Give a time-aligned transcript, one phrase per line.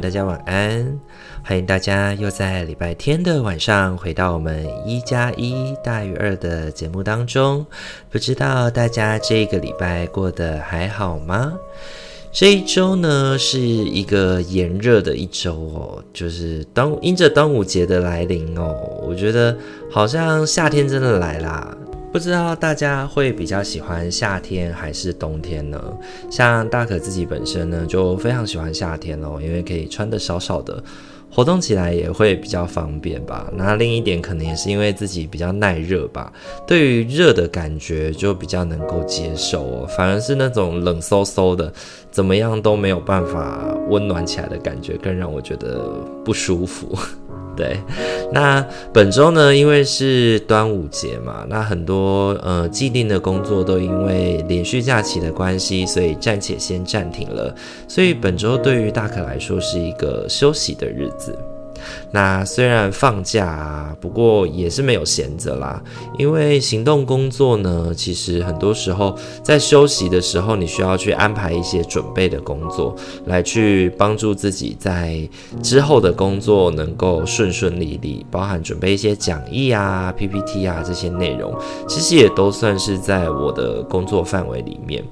[0.00, 1.00] 大家晚安！
[1.44, 7.66] 欢迎大家又在礼拜天的晚上回到我们一加一大于二的节目当中。
[8.08, 11.52] 不知道大家这个礼拜过得还好吗？
[12.30, 19.56] 这一周呢是一个炎热的一周哦，就是端，因着端午节的来临哦，我觉得
[19.90, 21.76] 好像夏天真的来啦。
[22.10, 25.80] 不知道大家会比较喜欢夏天还是冬天呢？
[26.30, 30.82] 像大可自己本身呢，就非常喜欢夏天哦，因为可以穿得少少的，
[31.30, 33.52] 活动起来也会比较方便吧。
[33.54, 36.32] 那另一点可能也是因为自己比较耐热吧，
[36.66, 39.86] 对于热的感觉就比较能够接受哦。
[39.96, 41.70] 反而是那种冷飕飕的，
[42.10, 45.78] 怎么样都没有办法温暖起来的感觉，更让我觉得
[46.24, 46.98] 不舒服。
[47.58, 47.76] 对，
[48.32, 57.52] 那本周呢，因为是端午节嘛，那很多呃既定的工作都因为连续假期的关系，所以暂且先暂停了。
[57.88, 61.36] 所以本周对于大可来说是一个休息的日子。
[62.10, 65.82] 那虽然放假啊，不过也是没有闲着啦。
[66.18, 72.94] 因为行动工作呢，其实很多时候在休息的时候，你需要去安排一些准备的工作，
[73.26, 75.28] 来去帮助自己在
[75.62, 81.54] 之后的工作能够顺顺利利，包含准备一些讲义啊、PPT 啊这些内容，
[81.86, 85.04] 其实也都算是在我的工作范围里面。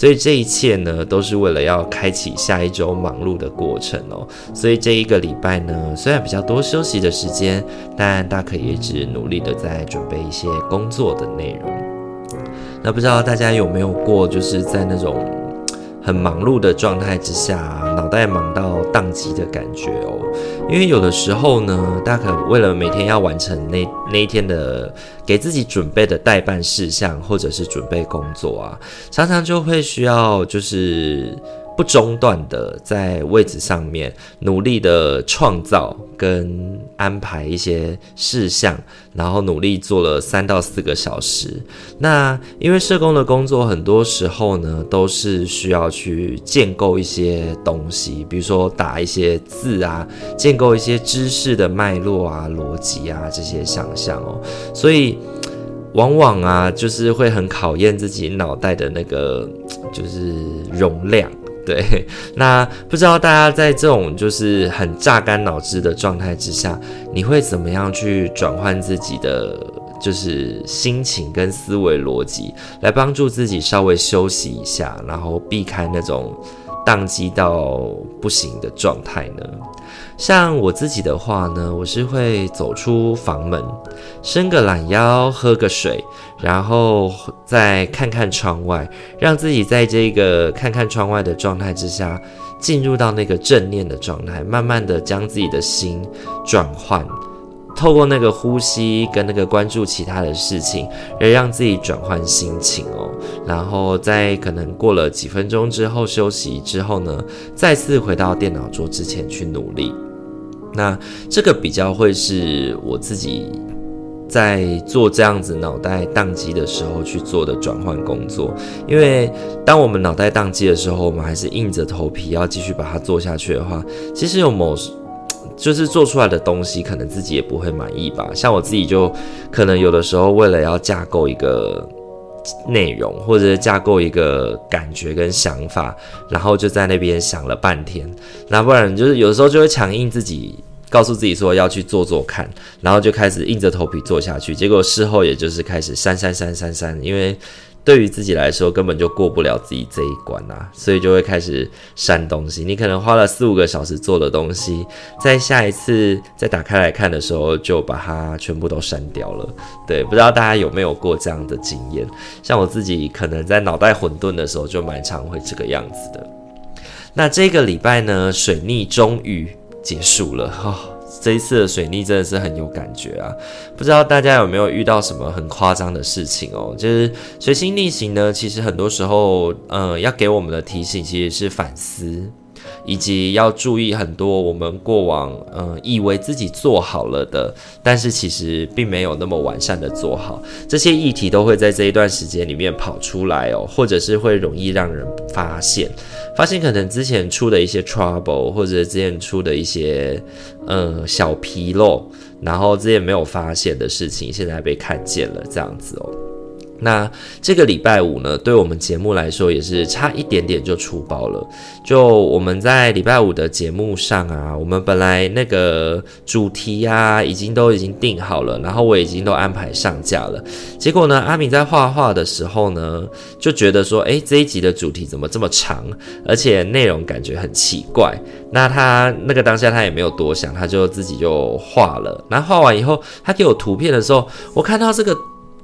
[0.00, 4.26] 所以这一切呢，都是为了要开启下一周忙碌的过程哦。
[4.54, 7.62] 所以这一个礼拜呢，虽然比较多休息的时间，
[7.98, 11.70] 但大可也一直努力的在准备一些工作的内容。
[12.82, 15.39] 那不知道大家有没有过，就是在那种。
[16.02, 17.56] 很忙碌的状态之下，
[17.96, 20.18] 脑袋忙到宕机的感觉哦。
[20.68, 24.92] 因为有的时候呢，大可为了每天要完成那那一天的
[25.26, 28.78] 给自己准备的代办事项，或者是准备工作啊，
[29.10, 31.36] 常常就会需要就是。
[31.80, 38.78] 不中断的在位置上面努力的创造跟安排一些事项，
[39.14, 41.58] 然后努力做了三到四个小时。
[41.98, 54.38] 那因为社工的工作很多时候呢，都是需要去建构一些东西，比如说打一些字啊，建构一些知识的脉络啊、逻辑啊这些想象哦。
[54.74, 55.16] 所以
[55.94, 59.48] 往往啊，就是会很考验自己脑袋的那个
[59.90, 60.34] 就是
[60.70, 61.30] 容量。
[61.70, 62.04] 对，
[62.34, 66.76] 那不知道大家在这种就是很榨干脑汁的状态之下，
[67.12, 69.56] 你会怎么样去转换自己的
[70.00, 76.34] 就是心情跟思维逻辑，来帮助自己稍微休息一下，然后避开那种
[76.84, 79.44] 宕机到不行的状态呢？
[80.16, 83.62] 像我自己的话呢，我是会走出房门，
[84.22, 86.04] 伸个懒腰，喝个水，
[86.38, 87.10] 然后
[87.44, 92.20] 再看看窗外，让自己在这个看看窗外的状态之下，
[92.60, 96.06] 进入到那个正念的状态，慢慢的将自己的心
[96.44, 97.06] 转换，
[97.80, 100.86] 透过那个呼吸跟那个关注其他的事情，
[101.18, 103.10] 来让自己转换心情哦。
[103.46, 107.24] 然后在可能过了几分钟之后休息之后呢，
[107.54, 109.94] 再次回到电脑桌之前去努力。
[110.74, 110.96] 那
[111.30, 113.46] 这个比较会是我自己
[114.28, 118.54] 在做这样子脑袋宕机的时候去做的转换工作，
[118.86, 119.32] 因为
[119.64, 123.82] 当我们脑袋宕机的时候，我们还是硬着头皮要继续把它做下去的话，
[124.14, 124.76] 其实有某
[125.60, 128.30] 就是做出来的东西，可能自己也不会满意吧。
[128.34, 129.12] 像我自己就
[129.50, 131.86] 可能有的时候为了要架构一个。
[132.66, 135.94] 内容或者架构一个感觉跟想法，
[136.30, 138.10] 然后就在那边想了半天，
[138.48, 140.54] 那不然就是有时候就会强硬自己，
[140.88, 142.48] 告诉自己说要去做做看，
[142.80, 147.36] 然后就开始硬着头皮做下去，结果事后也就是开始删删删删删，因为。
[147.82, 152.62] 对于自己来说，根本就过不了自己这一关啊，所以就会开始删东西。
[152.62, 154.86] 你可能花了四五个小时做的东西，
[155.18, 159.48] 在下一次再打开来看的时候，就把它全部都删掉了。
[159.86, 162.06] 对，不知道大家有没有过这样的经验？
[162.42, 166.26] 像我自己，可能在脑袋混沌的时候，就蛮常会这个样子的。
[167.14, 169.48] 那这个礼拜呢，水逆终于
[169.82, 170.78] 结束了哈。
[171.20, 173.34] 这一次的水逆真的是很有感觉啊！
[173.76, 176.74] 不知道大家有没有遇到什么很夸张的事情哦？
[176.78, 182.30] 就是随心逆行呢，其实很多时候，嗯，要给我们的提醒其实是反思。
[182.84, 195.90] 以及要注意很多我们过往嗯、以为自己做好了的，但是其实并没有那么完善的做好，这些议题都会在这一段时间里面跑出来哦，或者是会容易让人发现，
[196.36, 200.22] 发现可能之前出的一些 trouble，或者之前出的一些
[200.66, 202.10] 嗯、呃、小纰漏，
[202.40, 206.29] 然后之前没有发现的事情，现在被看见了，这样子哦。
[206.80, 207.10] 那
[207.40, 211.46] 这个礼拜五呢，对我们节目来说也是差一点点就出包了。
[211.84, 220.42] 就我们在礼拜五的节目上啊，我们本来那个主题啊，已经都已经定好了，然后我已经都安排上架了。
[220.78, 223.06] 结果呢，阿明在画画的时候呢，
[223.38, 225.84] 就觉得说，诶，这一集的主题怎么这么长，
[226.26, 228.18] 而且内容感觉很奇怪。
[228.52, 232.24] 那他那个当下他也没有多想，他就自己就画了。
[232.28, 235.16] 那画完以后，他给我图片的时候，我看到这个。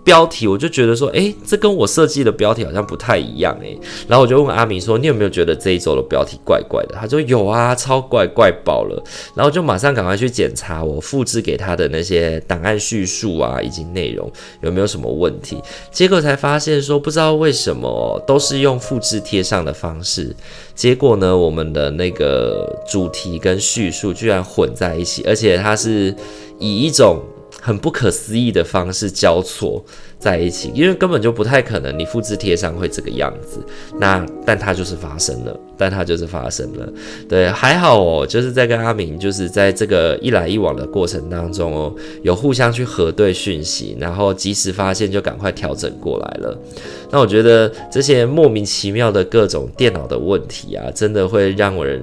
[0.07, 3.77] 标题我就觉得说，诶，这跟我设计的标题好像不太一样诶。
[4.07, 6.95] 然后我就问阿明说，你有没有觉得这一周的标题怪怪的？
[6.95, 9.03] 他说有啊，超怪，怪爆了。
[9.35, 14.31] 然后就马上赶快去检查我复制给他的那些档案叙述啊，以及内容
[14.61, 15.61] 有没有什么问题。
[15.91, 20.33] 结果才发现说，不知道为什么都是用复制贴上的方式。
[20.77, 26.15] 结果呢，我们的那个主题跟叙述居然混在一起，而且它是
[26.61, 27.21] 以一种。
[27.67, 29.85] 很不可思议的方式交错
[30.21, 33.59] 在一起，因为根本就不太可能，你复制贴上会这个样子。
[33.99, 36.89] 那但它就是发生了，但它就是发生了。
[37.29, 46.59] 对，还好哦，就是在跟阿明，就是在这个一来一往的过程当中哦，有互相去核对讯息，然后及时发现就赶快调整过来了。
[47.11, 52.03] 那我觉得这些莫名其妙的各种电脑的问题啊，真的会让人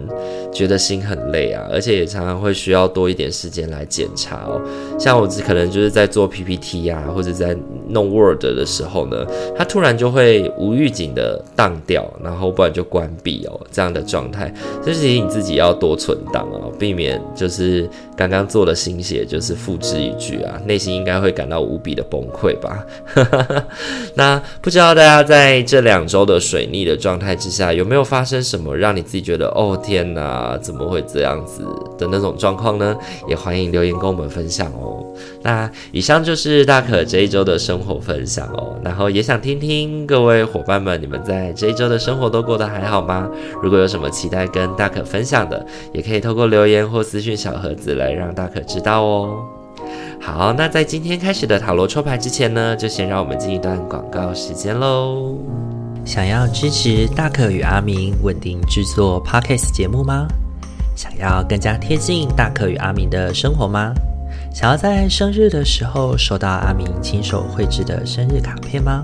[0.52, 4.62] 觉得心很累啊，而且也常常会需要多一点时间来检查哦。
[4.98, 7.56] 像我只可能就是在做 PPT 啊，或者在
[7.90, 9.26] 弄 Word 的时候呢，
[9.58, 22.86] 它突然就会无预警的当掉，然后不然就关闭哦，这样的状态，所以你自己要多存档哦，避免就是刚刚做的心血就是付之一炬啊，内心应该会感到无比的崩溃吧。
[24.16, 24.94] 那不知道。
[24.94, 31.64] 大家在这两周的水逆的状态之下，有没有发生什么让你自己觉得哦天哪，怎么会这样子
[31.98, 32.96] 的那种状况呢？
[33.28, 35.04] 也欢迎留言跟我们分享哦。
[35.42, 38.78] 那以上就是大可这一周的生活分享哦。
[38.84, 43.28] 然后也想听听各位伙伴们，你们在这一周的生活都过得还好吗？
[43.62, 49.46] 如果有什么期待跟大可分享的，也可以透过留言或私讯小盒子来让大可知道哦。
[50.20, 55.38] 好，那在今天开始的塔罗抽牌之前呢，就先让我们进一段广告时间喽。
[56.06, 60.28] 想要支持大可与阿明稳定制作 Podcast 节目吗？
[60.96, 63.94] 想要更加贴近大可与阿明的生活吗？
[64.54, 69.04] 想要在生日的时候收到阿明亲手绘制的生日卡片吗？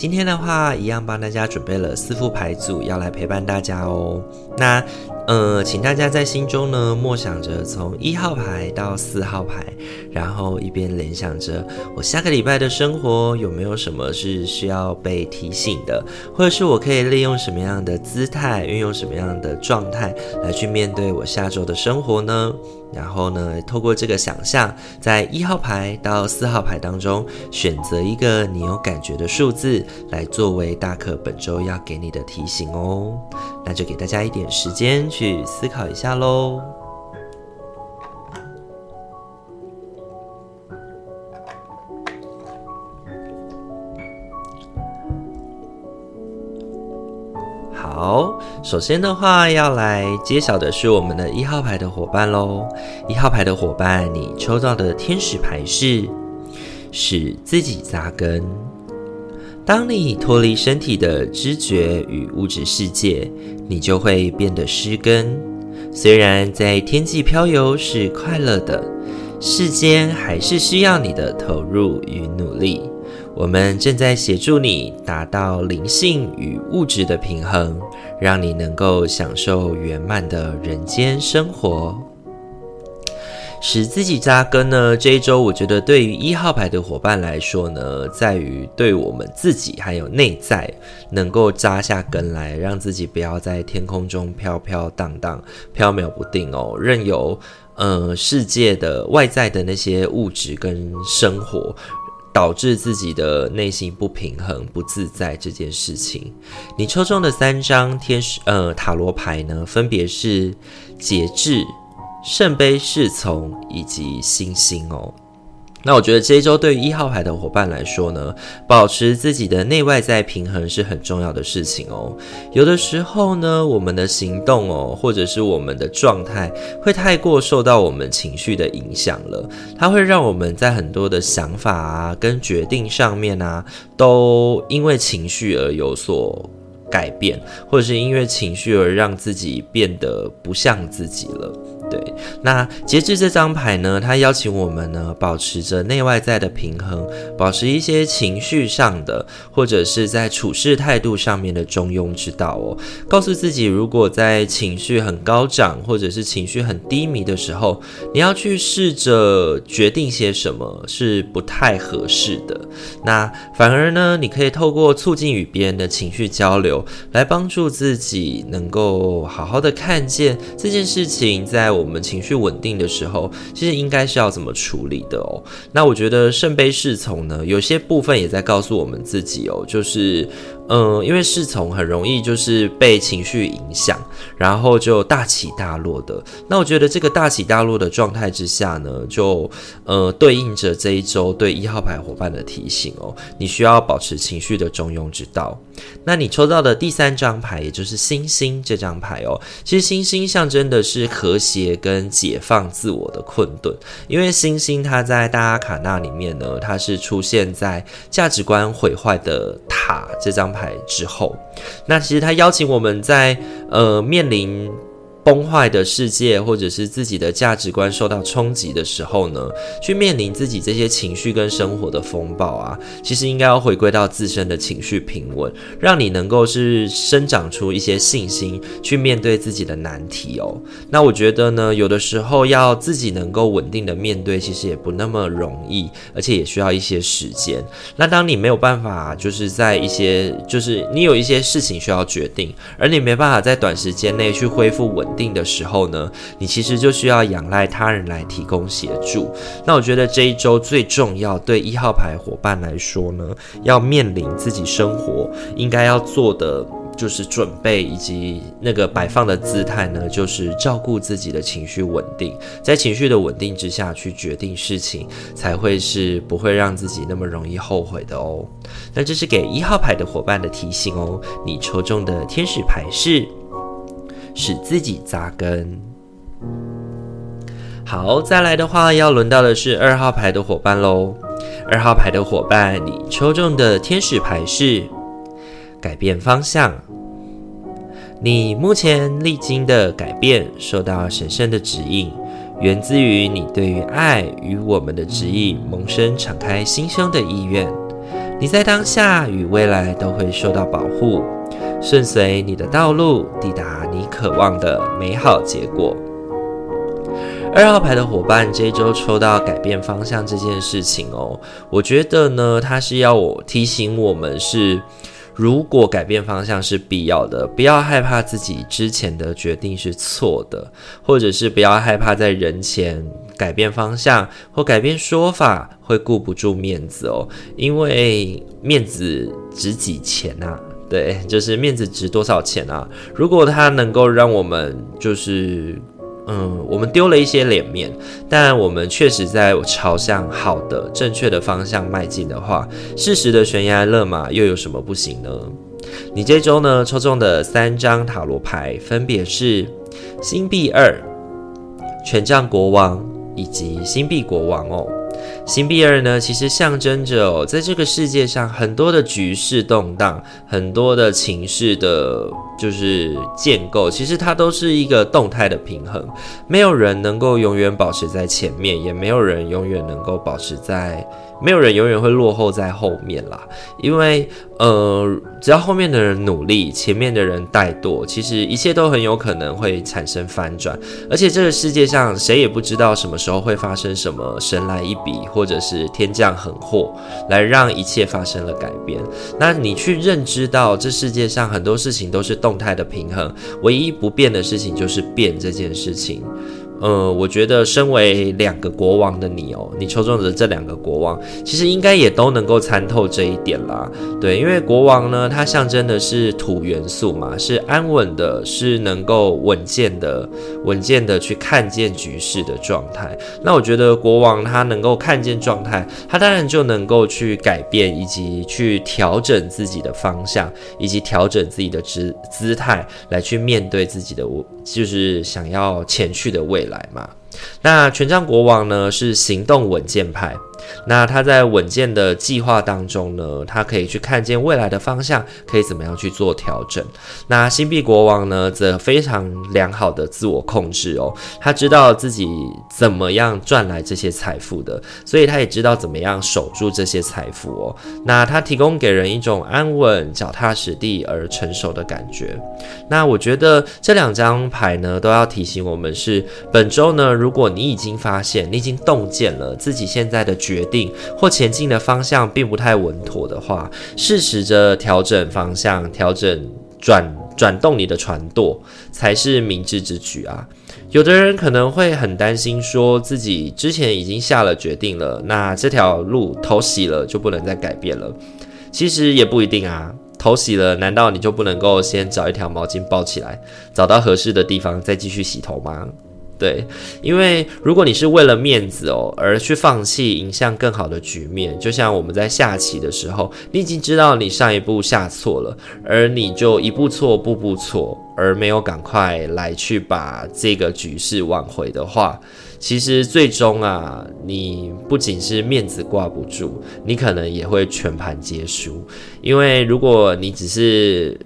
[0.00, 4.18] 今天的话，一样帮大家准备了四副牌组，要来陪伴大家哦。
[4.56, 4.82] 那，
[5.26, 9.62] 呃，请大家在心中呢默想着从一号牌到四号牌，
[10.10, 11.62] 然后一边联想着
[11.94, 16.02] 我下个礼拜的生活有没有什么是需要被提醒的，
[16.34, 22.50] 或者是我可以利用什么样的姿态，运用什么样的状态来去面对我下周的生活呢？
[22.92, 33.18] 然后呢，透过这个想象，在一号牌到四号牌当中，选择一个你有感觉的数字，来作为大可本周要给你的提醒哦。
[33.64, 36.60] 那就给大家一点时间去思考一下喽。
[48.00, 52.66] 好，首先的话要来揭晓的是我们的一号牌的伙伴喽。
[53.06, 56.08] 一号牌的伙伴，你抽到的天使牌是
[56.90, 58.42] 使自己扎根。
[59.66, 63.30] 当你脱离身体的知觉与物质世界，
[63.68, 65.38] 你就会变得失根。
[65.92, 68.82] 虽然在天际飘游是快乐的，
[69.40, 72.89] 世间还是需要你的投入与努力。
[73.40, 77.80] 我们正在协助你达到灵性与物质的平衡，
[78.20, 81.98] 让你能够享受圆满的人间生活。
[83.62, 84.94] 使自己扎根呢？
[84.94, 90.70] 这一周我觉得对于一号牌的伙伴来说呢，在于对我们自己还有内在
[91.10, 95.42] 能够扎下根来，让自己不要在天空中飘飘荡荡、
[95.72, 97.38] 飘渺不定哦，任由
[97.76, 101.74] 呃世界的外在的那些物质跟生活。
[102.32, 106.32] 导致自己的内心不平衡、不自在这件事情。
[106.76, 110.54] 你抽中的三张天使呃塔罗牌呢，分别是
[110.98, 111.64] 节制、
[112.24, 115.12] 圣杯侍从以及星星哦。
[115.82, 118.34] 那我觉得这一周对于一号牌的伙伴来说呢，
[118.68, 122.14] 保持自己的内外在平衡是很重要的事情哦。
[122.52, 133.64] 有的时候呢，我们的行动哦，或者是我们的状态，会太过受到我们情绪的影响了，它会让我们在很多的想法啊跟决定上面啊，
[133.96, 136.50] 都因为情绪而有所
[136.90, 141.79] 改变，或者是因为情绪而让自己变得不像自己了。
[141.90, 147.04] 对，那截至这张牌呢，它邀请我们呢，保持着内外在的平衡，
[147.36, 152.78] 保持一些情绪上的，或者是在处事态度上面的中庸之道哦。
[153.08, 157.82] 告诉自己，如果在情绪很高涨，或者是情绪很低迷的时候，
[158.14, 162.60] 你要去试着决定些什么，是不太合适的。
[163.04, 171.79] 那反而呢，你可以透过促进与别人的情绪交流，来帮助自己能够好好的看见这件事情在。
[171.80, 175.42] 我们情绪稳定的时候，其实应该是要怎么处理的哦？
[175.72, 180.28] 那我觉得圣杯侍从呢，有些部分也在告诉我们自己哦，就是。
[180.72, 184.00] 嗯，因为侍从很容易就是被情绪影响，
[184.40, 186.24] 然后就大起大落的。
[186.48, 189.48] 那我觉得这个大起大落的状态之下呢，就
[189.84, 195.60] 呃对应着这一周对一号牌伙伴的提醒哦，你需要保持情绪的中庸之道。
[196.04, 203.74] 那你抽到的第三张牌，也就是星星这张牌哦，其实星星象征的是和谐跟解放自我的困顿，
[204.08, 211.36] 因为星星它在大阿卡那里面呢，它是出现在价值观毁坏的塔这张牌之后，
[211.86, 213.38] 那其实他邀请我们在
[213.70, 214.89] 呃面临。
[215.30, 219.48] 崩坏的世界，或者是自己的价值观受到冲击的时候呢，
[219.80, 230.60] 去面临自己这些情绪跟生活的风暴啊，其实应该要回归到自身的情绪平稳，让你能够是生长出一些信心，去面对自己的难题哦。
[230.88, 237.64] 那我觉得呢，有的时候要自己能够稳定的面对，其实也不那么容易，而且也需要一些时间。
[237.94, 245.06] 那当你没有办法，就是在一些，就是你有一些事情需要决定，而你没办法在短时间内去恢复稳。
[245.20, 249.30] 定的时候呢，你其实就需要仰赖他人来提供协助。
[249.66, 253.24] 那我觉得这一周最重要，对一号牌伙伴来说呢，
[253.62, 268.44] 要面临自己生活应该要做的就是准备，以及那个摆放的姿态呢，就是照顾自己的情绪稳定，在情绪的稳定之下去决定事情，才会是不会让自己那么容易后悔的哦。
[268.94, 271.20] 那这是给一号牌的伙伴的提醒哦。
[271.44, 273.28] 你抽中的天使牌是。
[274.34, 275.80] 使自己扎根。
[277.84, 281.14] 好，再来的话，要轮到的是二号牌的伙伴喽。
[281.70, 284.84] 二号牌的伙伴，你抽中的天使牌是
[285.80, 286.72] 改变方向。
[288.22, 292.12] 你目前历经的改变，受到神圣的指引，
[292.60, 297.66] 源自于你对于爱与我们的指引萌生敞开心胸的意愿。
[298.38, 301.22] 你在当下与未来都会受到保护。
[301.82, 305.96] 顺随你的道路，抵达你渴望的美好结果。
[307.52, 314.80] 二号牌的伙伴，这一周抽到改变方向这件事情哦，我觉得呢，它是要我提醒我们是，
[315.34, 320.70] 如果改变方向是必要的，不要害怕自己之前的决定是错的，
[321.02, 323.04] 或者是不要害怕在人前
[323.36, 327.26] 改变方向或改变说法会顾不住面子哦，
[327.56, 330.56] 因为面子值几钱啊？
[330.90, 332.86] 对，就是面子值多少钱啊？
[333.14, 335.80] 如果它能够让我们就是，
[336.26, 337.90] 嗯，我们丢了一些脸面，
[338.28, 345.30] 但我们确实在朝向好的、正确的方向迈进的话，适时的悬崖勒马又有什么不行呢？
[346.12, 349.64] 你这周呢，抽中的三张塔罗牌分别是
[350.20, 350.92] 星币二、
[352.04, 353.00] 权杖国王
[353.36, 354.86] 以及星币国王哦。
[355.46, 366.06] 星币二呢，其实象征着哦，在这个世界上很多的局势动荡，很多的情势的，就是建构，其实它都是一个动态的平衡。
[366.46, 371.08] 没有人能够永远保持在前面，也没有人永远能够保持在。
[371.42, 373.40] 没有人永远会落后在后面啦，
[373.78, 380.78] 因为呃，只要后面的人努力，前面的人怠惰，其实一切都很有可能会产生翻转。
[381.08, 386.94] 而且这个世界上谁也不知道什么时候会发生什么神来一笔，或者是天降横祸，
[387.30, 389.00] 来让一切发生了改变。
[389.38, 396.20] 那你去认知到这世界上很多事情都是动动态的平衡，唯一不变的事情就是变这件事情。
[396.80, 403.90] 呃，我觉得身为两个国王的你哦，你抽中的这两个国王，其实应该也都能够参透这一点啦。
[404.20, 410.26] 对，因为国王呢，它象征的是土元素嘛，是安稳的，是能够稳健的、
[410.64, 413.16] 稳健的去看见局势的状态。
[413.42, 424.24] 那我觉得国王他能够看见状态，他当然就能够去改变以及去调整自己的方向，以及调整自己的姿姿态，来去面对自己的，
[424.64, 426.69] 就是想要前去的未来。
[426.70, 427.10] 来嘛，
[427.62, 430.36] 那权杖国王呢，是行动稳健派。
[430.86, 436.84] 那他在稳健的计划当中呢，他可以去看见未来的方向，可以怎么样去做调整。
[437.26, 442.28] 那星币国王呢，则非常良好的自我控制哦，他知道自己
[442.70, 447.76] 怎么样赚来这些财富的，所以他也知道怎么样守住这些财富哦。
[448.04, 452.38] 那他提供给人一种安稳、脚踏实地而成熟的感觉。
[452.88, 466.44] 那我觉得这两张牌呢，都要提醒我们是本周呢，如如果你已经发现你已经洞见了自己现在的决定或前进的方向并不太稳妥的话，适时着调整方向，调整
[466.80, 468.60] 转转动你的船舵，
[468.90, 470.48] 才是明智之举啊！
[470.90, 478.12] 有的人可能会很担心，说自己之前已经下了决定了，那这条路头洗了就不能再改变了。
[478.72, 483.40] 其实也不一定啊，头洗了，难道你就不能够先找一条毛巾包起来，
[483.72, 485.86] 找到合适的地方再继续洗头吗？
[486.40, 486.64] 对，
[487.02, 495.54] 因为如果你是为了面子哦而去放弃迎向更好的局面，就像我们在下棋的时候，你已经知道你上一步下错了，
[495.84, 502.18] 而你就一步错步步错，而没有赶快来去把这个局势挽回的话，
[502.58, 508.82] 其实最终啊，你不仅是面子挂不住，你可能也会全盘皆输。
[509.20, 511.20] 因为如果你只是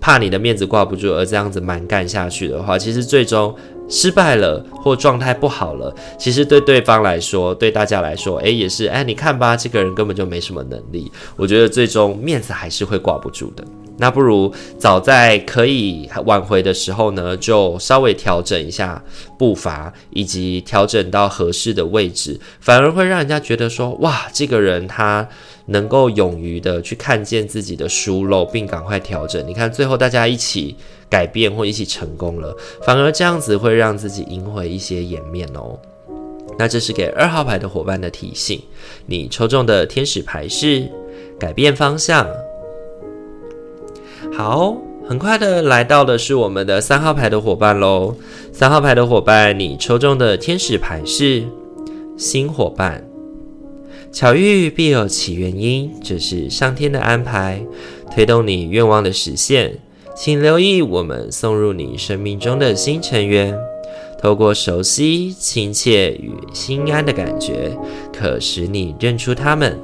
[0.00, 3.54] 怕你的面子挂不住而这样子蛮干下去的话，其实最终。
[3.88, 11.10] 失败了或状态不好了，其实对对方来说，对大家来说，诶，也是，诶，你看吧，这个人根本就没什么能力。
[11.36, 13.64] 我觉得最终面子还是会挂不住的。
[13.98, 19.02] 那不如早在可以挽回的时候呢，就稍微调整一下
[19.38, 25.28] 步伐，以及调整到合适的位置，反而会让人家觉得说，哇，这个人他
[25.66, 29.46] 能够勇于的去看见自己的疏漏，并赶快调整。
[29.46, 30.76] 你看，最后大家一起。
[31.10, 35.78] 改变或一起成功了，反而这样子会让自己赢回一些颜面哦。
[36.58, 38.60] 那这是给二号牌的伙伴的提醒。
[39.06, 40.86] 你抽中的天使牌是
[41.40, 42.28] 改变方向。
[44.32, 44.76] 好，
[45.08, 48.14] 很快的来到的是我们的三号牌的伙伴喽。
[48.52, 51.44] 三号牌的伙伴，你抽中的天使牌是
[52.16, 53.04] 新伙伴。
[54.10, 57.62] 巧遇必有其原因，这是上天的安排，
[58.10, 59.78] 推动你愿望的实现。
[60.16, 63.56] 请留意我们送入你生命中的新成员，
[64.20, 67.70] 透过熟悉、亲切与心安的感觉，
[68.12, 69.78] 可使你认出他们。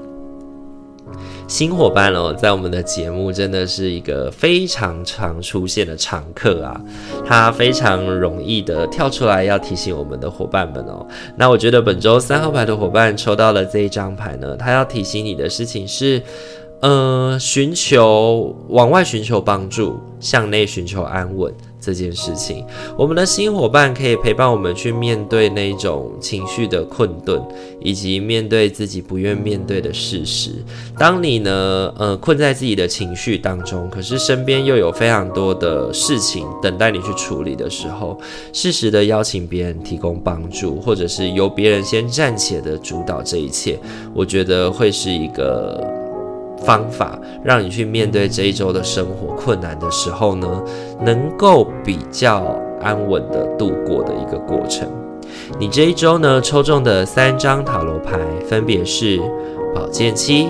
[1.47, 6.81] 新伙伴哦，在我们的节目真的是一个非常常出现的常客啊，
[7.27, 11.07] 他非常容易的跳出来要提醒我们的伙伴们哦。
[11.37, 16.23] 那我觉得本周三号牌的伙伴抽到了这一张牌呢，他要提醒你的事情是。
[16.81, 21.51] 呃，寻求往外寻求帮助，向内寻求安稳
[21.85, 22.65] 这件事情，
[22.97, 27.39] 我们的新伙伴可以陪伴我们去面对那种情绪的困顿，
[27.81, 30.51] 以及面对自己不愿面对的事实。
[30.99, 38.19] 当你呢，呃，困在自己的情绪当中，可是身边又有非常多的事情等待你去处理的时候，
[38.53, 43.79] 适时的邀请别人提供帮助，或者是由别人先暂且的主导这一切，
[44.15, 46.04] 我觉得会是一个。
[46.59, 50.63] 方法让你去面对这一周的生活困难的时候呢，
[51.05, 54.89] 能够比较安稳的度过的一个过程。
[55.59, 59.21] 你这一周呢，抽中的三张塔罗牌分别是
[59.75, 60.49] 宝剑七、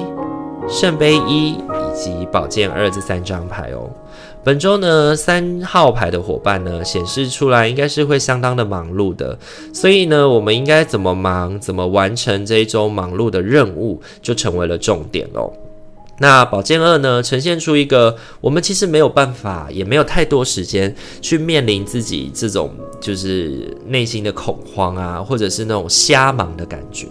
[0.69, 1.59] 圣杯一以
[1.95, 3.89] 及宝剑二这三张牌哦。
[4.43, 9.39] 本周呢，三号牌的伙伴呢，显示出来应该是会相当的忙碌的，
[9.73, 15.51] 所以呢，我们应该怎么忙，怎么完成这一周忙碌的任务，就成为了重点哦。
[16.19, 27.09] 那宝剑二呢，呈现出一个我们其实没有办法，也没有太多时间去面临自己这种就是内心的恐慌啊，或者是那种瞎忙的感觉。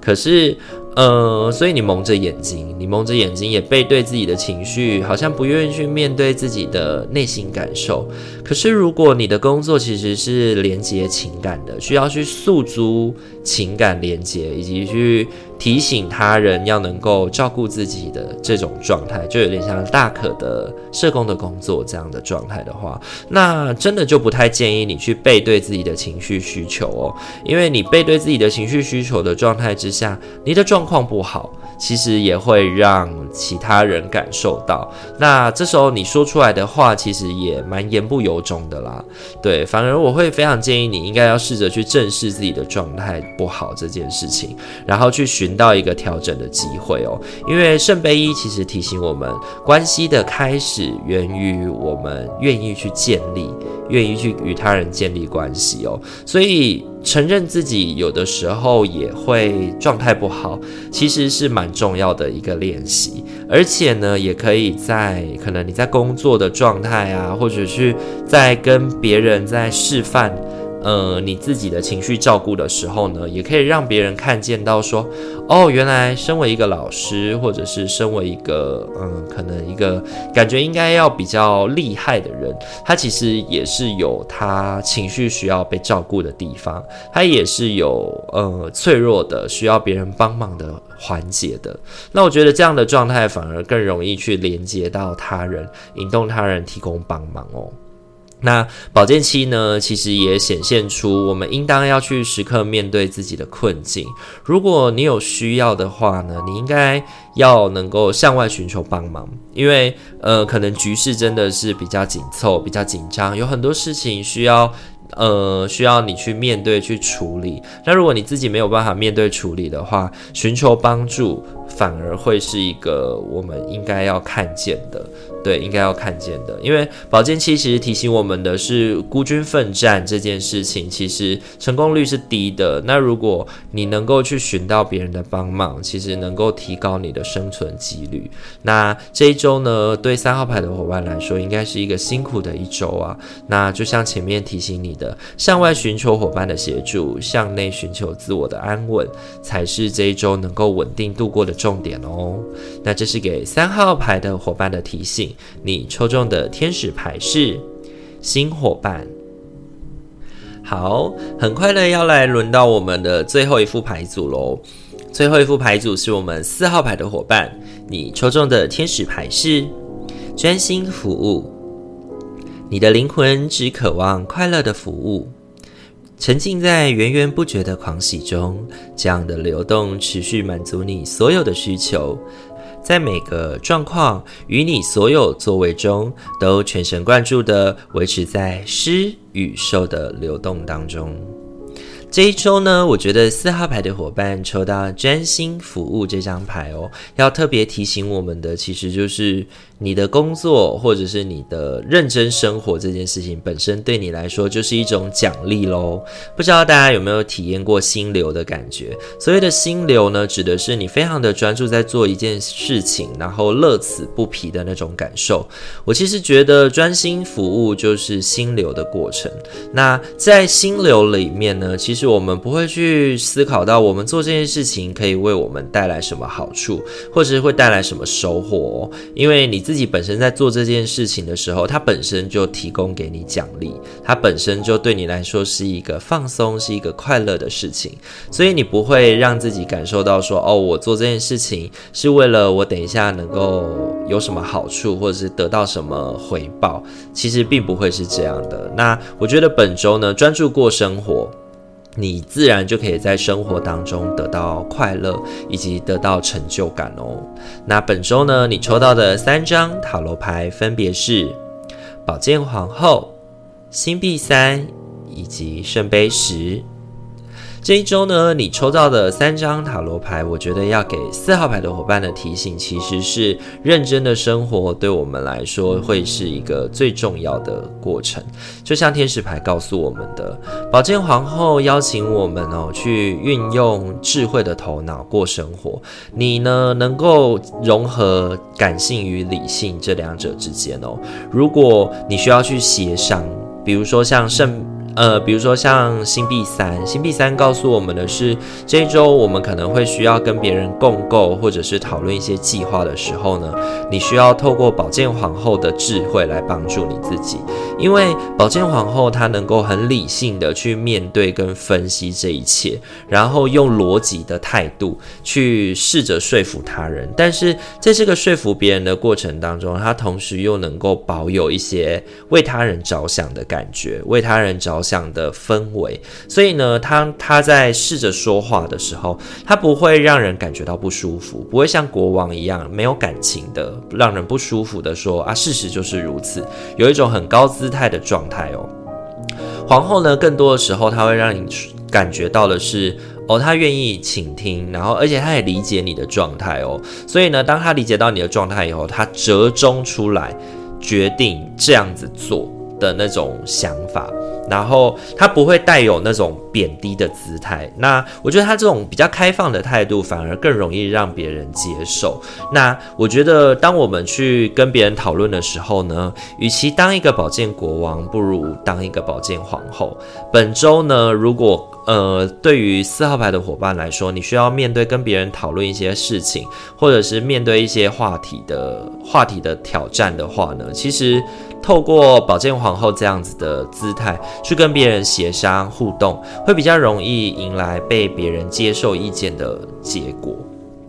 [0.00, 0.56] 可是，
[0.94, 8.08] 呃，所以你蒙着眼睛，你蒙着眼睛也背对自己的情绪，好像不愿意去面对自己的内心感受。
[8.46, 15.26] 可是，如果你的工作其实是连接情感的，需要去诉诸情感连接，以及去
[15.58, 34.88] 提醒他人要能够照顾自己的这种状态，就有点像大可的社工的工作这样的状态的话，那真的就不太建议你去背对自己的情绪需求哦，因为你背对自己的情绪需求的状态之下，你的状况不好，其实也会让其他人感受到。
[35.18, 39.04] 那这时候你说出来的话，其实也蛮言不由中的啦。
[39.42, 43.22] 对，反而我会非常建议你应该要试着去正视自己的状态。
[43.36, 47.20] 不好这件事情，然后去寻到一个调整的机会哦。
[47.46, 49.30] 因为圣杯一其实提醒我们，
[49.64, 53.50] 关系的开始源于我们愿意去建立，
[53.88, 56.00] 愿意去与他人建立关系哦。
[56.24, 60.58] 所以承认自己有的时候也会状态不好，
[60.90, 63.24] 其实是蛮重要的一个练习。
[63.48, 67.94] 而且呢，也可以在可能你在工作的状态啊，或者是
[68.26, 70.36] 在跟别人在示范。
[70.86, 75.04] 呃，你自己的情绪照顾的时候呢，也可以让别人看见到说，
[75.48, 80.00] 哦，原来身为一个老师，或者是身为一个，嗯，可能一个
[80.32, 86.80] 感觉应该要比较厉害的人，他其实也是有他情绪需要被照顾的地方，
[87.12, 91.76] 他也是有呃脆弱的，需要别人帮忙的环节的。
[92.12, 97.68] 那我觉得这样的状态反而更容易去连接到他人，引动他人提供帮忙哦。
[98.40, 104.06] 那保健期呢，其实也显现出我们应当要去时刻面对自己的困境。
[104.44, 107.02] 如果你有需要的话呢，你应该
[107.34, 114.72] 要能够向外寻求帮忙，因为呃，可能局势真的是比较紧凑、比较紧张，有很多事情需要。
[115.12, 117.62] 呃，需要你去面对、去处理。
[117.84, 125.08] 那如果你自己没有办法面对处理的话，寻求帮助反而会是一个我们应该要看见的，
[125.46, 126.58] 对，应该要看见的。
[126.60, 132.82] 因为宝剑七其实提醒我们的是，孤军奋战这件事情其实成功率是低的。
[132.84, 138.28] 那如果你能够去寻到别人的帮忙，其实能够提高你的生存几率。
[138.62, 143.16] 那这一周呢，对三号牌的伙伴来说，应该是一个辛苦的一周啊。
[143.46, 145.16] 那就像前面提醒你的。
[145.36, 149.06] 向外寻求伙伴的协助，向内寻求自我的安稳，
[149.42, 152.40] 才是这一周能够稳定度过的重点哦。
[152.82, 155.35] 那这是给三号牌的伙伴的提醒。
[155.62, 157.58] 你抽中的天使牌是
[158.20, 159.06] 新伙伴。
[160.64, 164.58] 好，很快的要来轮到我们的最后一副牌组喽。
[165.12, 167.50] 最后一副牌组是我们四号牌的伙伴，
[167.88, 169.64] 你抽中的天使牌是
[170.36, 171.50] 专心服务。
[172.68, 175.28] 你的灵魂只渴望快乐的服务，
[176.18, 182.18] 沉浸在源源不绝的狂喜中，这样的流动持续满足你所有的需求，
[182.86, 191.12] 在每个状况与你所有作为中，都全神贯注地维持在施与受的流动当中。
[192.08, 199.44] 这一周呢，我觉得四号牌的伙伴抽到专心服务这张牌哦，要特别提醒我们的，其实就是
[199.78, 206.02] 你的工作或者是你的认真生活这件事情本身对你来说就是一种奖励喽。
[206.34, 208.96] 不知道大家有没有体验过心流的感觉？
[209.20, 215.46] 所谓的心流呢，指的是你非常的专注在做一件事情，然后乐此不疲的那种感受。
[215.84, 219.30] 我其实觉得专心服务就是心流的过程。
[219.72, 222.06] 那在心流里面呢，其实。
[222.06, 226.80] 我们不会去思考到我们做这件事情可以为我们带来什么好处，
[227.12, 228.90] 或者是会带来什么收获哦。
[229.12, 233.72] 因为你自己本身在做这件事情的时候，它本身就提供给你奖励，
[234.04, 237.90] 它本身就对你来说是一个放松，是一个快乐的事情。
[238.30, 243.68] 所以你不会让自己感受到说，哦，我做这件事情是为了我等一下能够
[244.08, 246.80] 有什么好处，或者是得到什么回报。
[247.12, 248.70] 其实并不会是这样的。
[248.76, 251.28] 那我觉得本周呢，专注过生活。
[251.96, 257.20] 你自然就可以在生活当中得到快乐，以及得到成就感哦。
[257.64, 261.28] 那本周呢，你抽到的三张塔罗牌分别是
[262.04, 263.12] 宝剑皇后、
[263.70, 264.66] 星币三
[265.08, 266.62] 以及圣杯十。
[267.66, 278.22] 这一周呢，你抽到的三张塔罗牌，我觉得要给四号牌的伙伴的提醒，其实是认真的生活对我们来说会是一个最重要的过程。
[278.62, 285.82] 就像天使牌告诉我们的，宝剑皇后邀请我们哦，去运用智慧的头脑过生活。
[286.14, 290.96] 你呢，能够融合感性与理性这两者之间哦。
[291.32, 293.24] 如果你需要去协商，
[293.64, 294.64] 比如说像圣。
[294.96, 298.34] 呃，比如说像星币三，星币三告诉我们的是，
[298.66, 303.52] 这一周我们可能会需要跟别人共构或者是讨论一些计划的时候呢，
[303.90, 307.36] 你需要透过宝剑皇后的智慧来帮助你自己，
[307.78, 308.06] 因为
[308.38, 336.46] 宝剑皇后她能够很理性的去面对跟分析这一切，然后用逻辑的态度去试着说服他人，但是在这个说服别人的过程当中，她同时又能够保有一些为他人着想的感觉，为他人着想的氛围，所以呢，他他在试着说话的时候，他不会让人感觉到不舒服，不会像国王一样没有感情的让人不舒服的说啊，事实就是如此，
[336.76, 338.68] 有一种很高姿态的状态哦。
[339.66, 341.44] 皇后呢，更多的时候，他会让你
[341.90, 342.96] 感觉到的是
[343.26, 350.32] 哦，他愿意倾听，然后而且他也理解你的状态哦，所以呢，当他理解到你的状态以后，他折中出来
[350.80, 352.48] 决定这样子做。
[352.78, 354.10] 的那种想法。
[354.48, 362.22] 然后他不会带有那种贬低的姿态，那我觉得他这种比较开放的态度反而更容易让别人接受。
[362.52, 369.96] 那我觉得当我们去跟别人讨论的时候呢，与其当一个保健国王，不如当一个保健皇后。
[370.32, 376.46] 本周呢，如果呃对于四号牌的伙伴来说，你需要面对跟别人讨论一些事情，
[376.76, 381.22] 或者是面对一些话题的话题的挑战的话呢，其实。
[381.62, 390.36] 透过宝剑皇后这样子的姿态去跟别人协商互动，会比较容易迎来被别人接受意见的结果。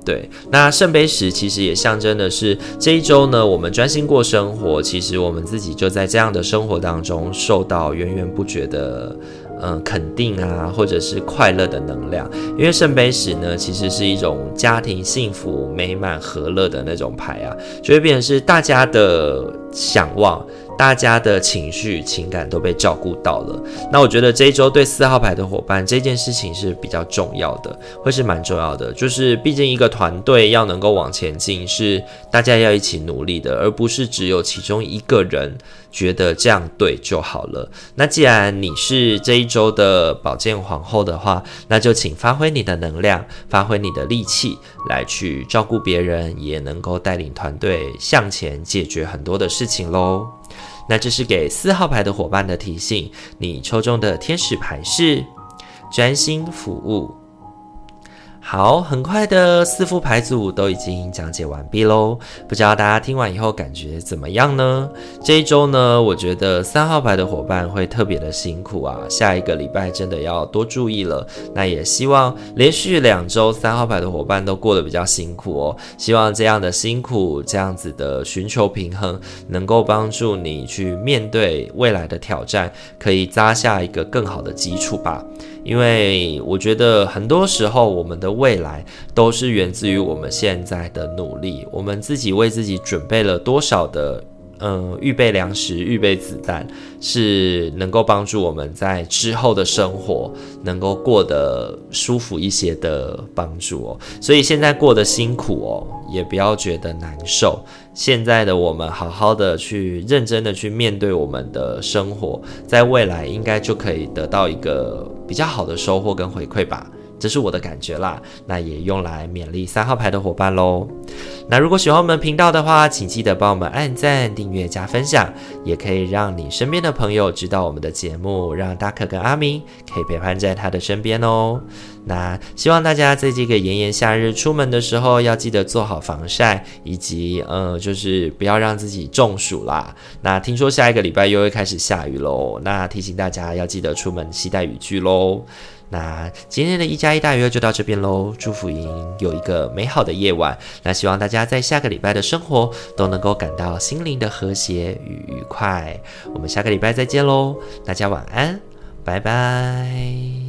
[0.05, 9.17] 对，那圣杯十其实也象征的是这一周呢，我们专心过生活，其实我们自己就在这样的生活当中受到源源不绝的。
[9.61, 20.45] 嗯，肯定啊，或者是快乐的能量，因为圣杯十呢，其实是一种家庭幸福、美满、和乐的那种牌啊，就会变成是大家的想望，
[20.77, 23.61] 大家的情绪、情感都被照顾到了。
[23.91, 28.93] 那我觉得这一周对四号牌的伙伴，这件事情是比较重要的，会是蛮重要的。
[28.93, 35.57] 就是毕竟一个团队要能够往前进，是大家要一起努力的，而不是只有其中一个人。
[35.89, 37.67] 觉得这样对就好了。
[37.95, 44.59] 那既然你是这一周的宝剑皇后的话，那就请发挥你的能量，发挥你的力气，
[44.89, 50.27] 来去照顾别人，也能够带领团队向前，解决很多的事情喽。
[50.89, 53.11] 那这是给四号牌的伙伴的提醒。
[53.37, 55.23] 你抽中的天使牌是
[55.91, 57.26] 专心服务。
[58.49, 62.17] 好，很快的四副牌组都已经讲解完毕喽。
[62.47, 64.89] 不知道大家听完以后感觉怎么样呢？
[65.21, 68.99] 这一周呢，我觉得三号牌的伙伴会特别的辛苦啊。
[69.09, 71.27] 下一个礼拜真的要多注意了。
[71.53, 75.77] 那也希望连续两周三号牌的伙伴都过得比较辛苦哦。
[75.97, 85.21] 希望这样的辛苦，这样子的寻求平衡，能够帮助你去面对未来的挑战，可以扎下一个更好的基础吧。
[85.67, 91.67] 因为我觉得很多时候，我们的未来都是源自于我们现在的努力。
[91.73, 94.23] 我们自己为自己准备了多少的，
[94.59, 96.65] 嗯，预备粮食、预备子弹，
[97.01, 100.31] 是能够帮助我们在之后的生活
[100.63, 103.99] 能够过得舒服一些的帮助哦。
[104.21, 107.59] 所以现在过得辛苦哦，也不要觉得难受。
[107.93, 116.87] 现在的我们好好的去认真的去面对我们的生活，在未来应该就可以得到一个比较好的收获跟回馈吧，
[117.19, 118.21] 这是我的感觉啦。
[118.45, 120.87] 那也用来勉励三号牌的伙伴喽。
[121.49, 125.31] 那如果喜欢我们频道的话，请记得帮我们按赞、订阅、加分享，
[125.63, 129.61] 也可以让你身边的朋友知道我们的节目，让大可跟阿明
[129.93, 131.61] 可以陪伴在他的身边哦。
[132.05, 139.93] 那希望大家在这个炎炎夏日出门的时候，要记得做好防晒，以及呃，就是不要让自己中暑啦。
[140.21, 145.43] 那听说下一个礼拜又会开始下雨喽，那提醒大家要记得出门携带雨具喽。
[145.89, 150.57] 那今天的一加一大于二就到这边喽，祝福您有一个美好的夜晚。
[150.83, 155.99] 那希望大家在下个礼拜的生活都能够感到心灵的和谐与愉快。
[156.33, 158.59] 我们下个礼拜再见喽，大家晚安，
[159.03, 160.46] 拜拜。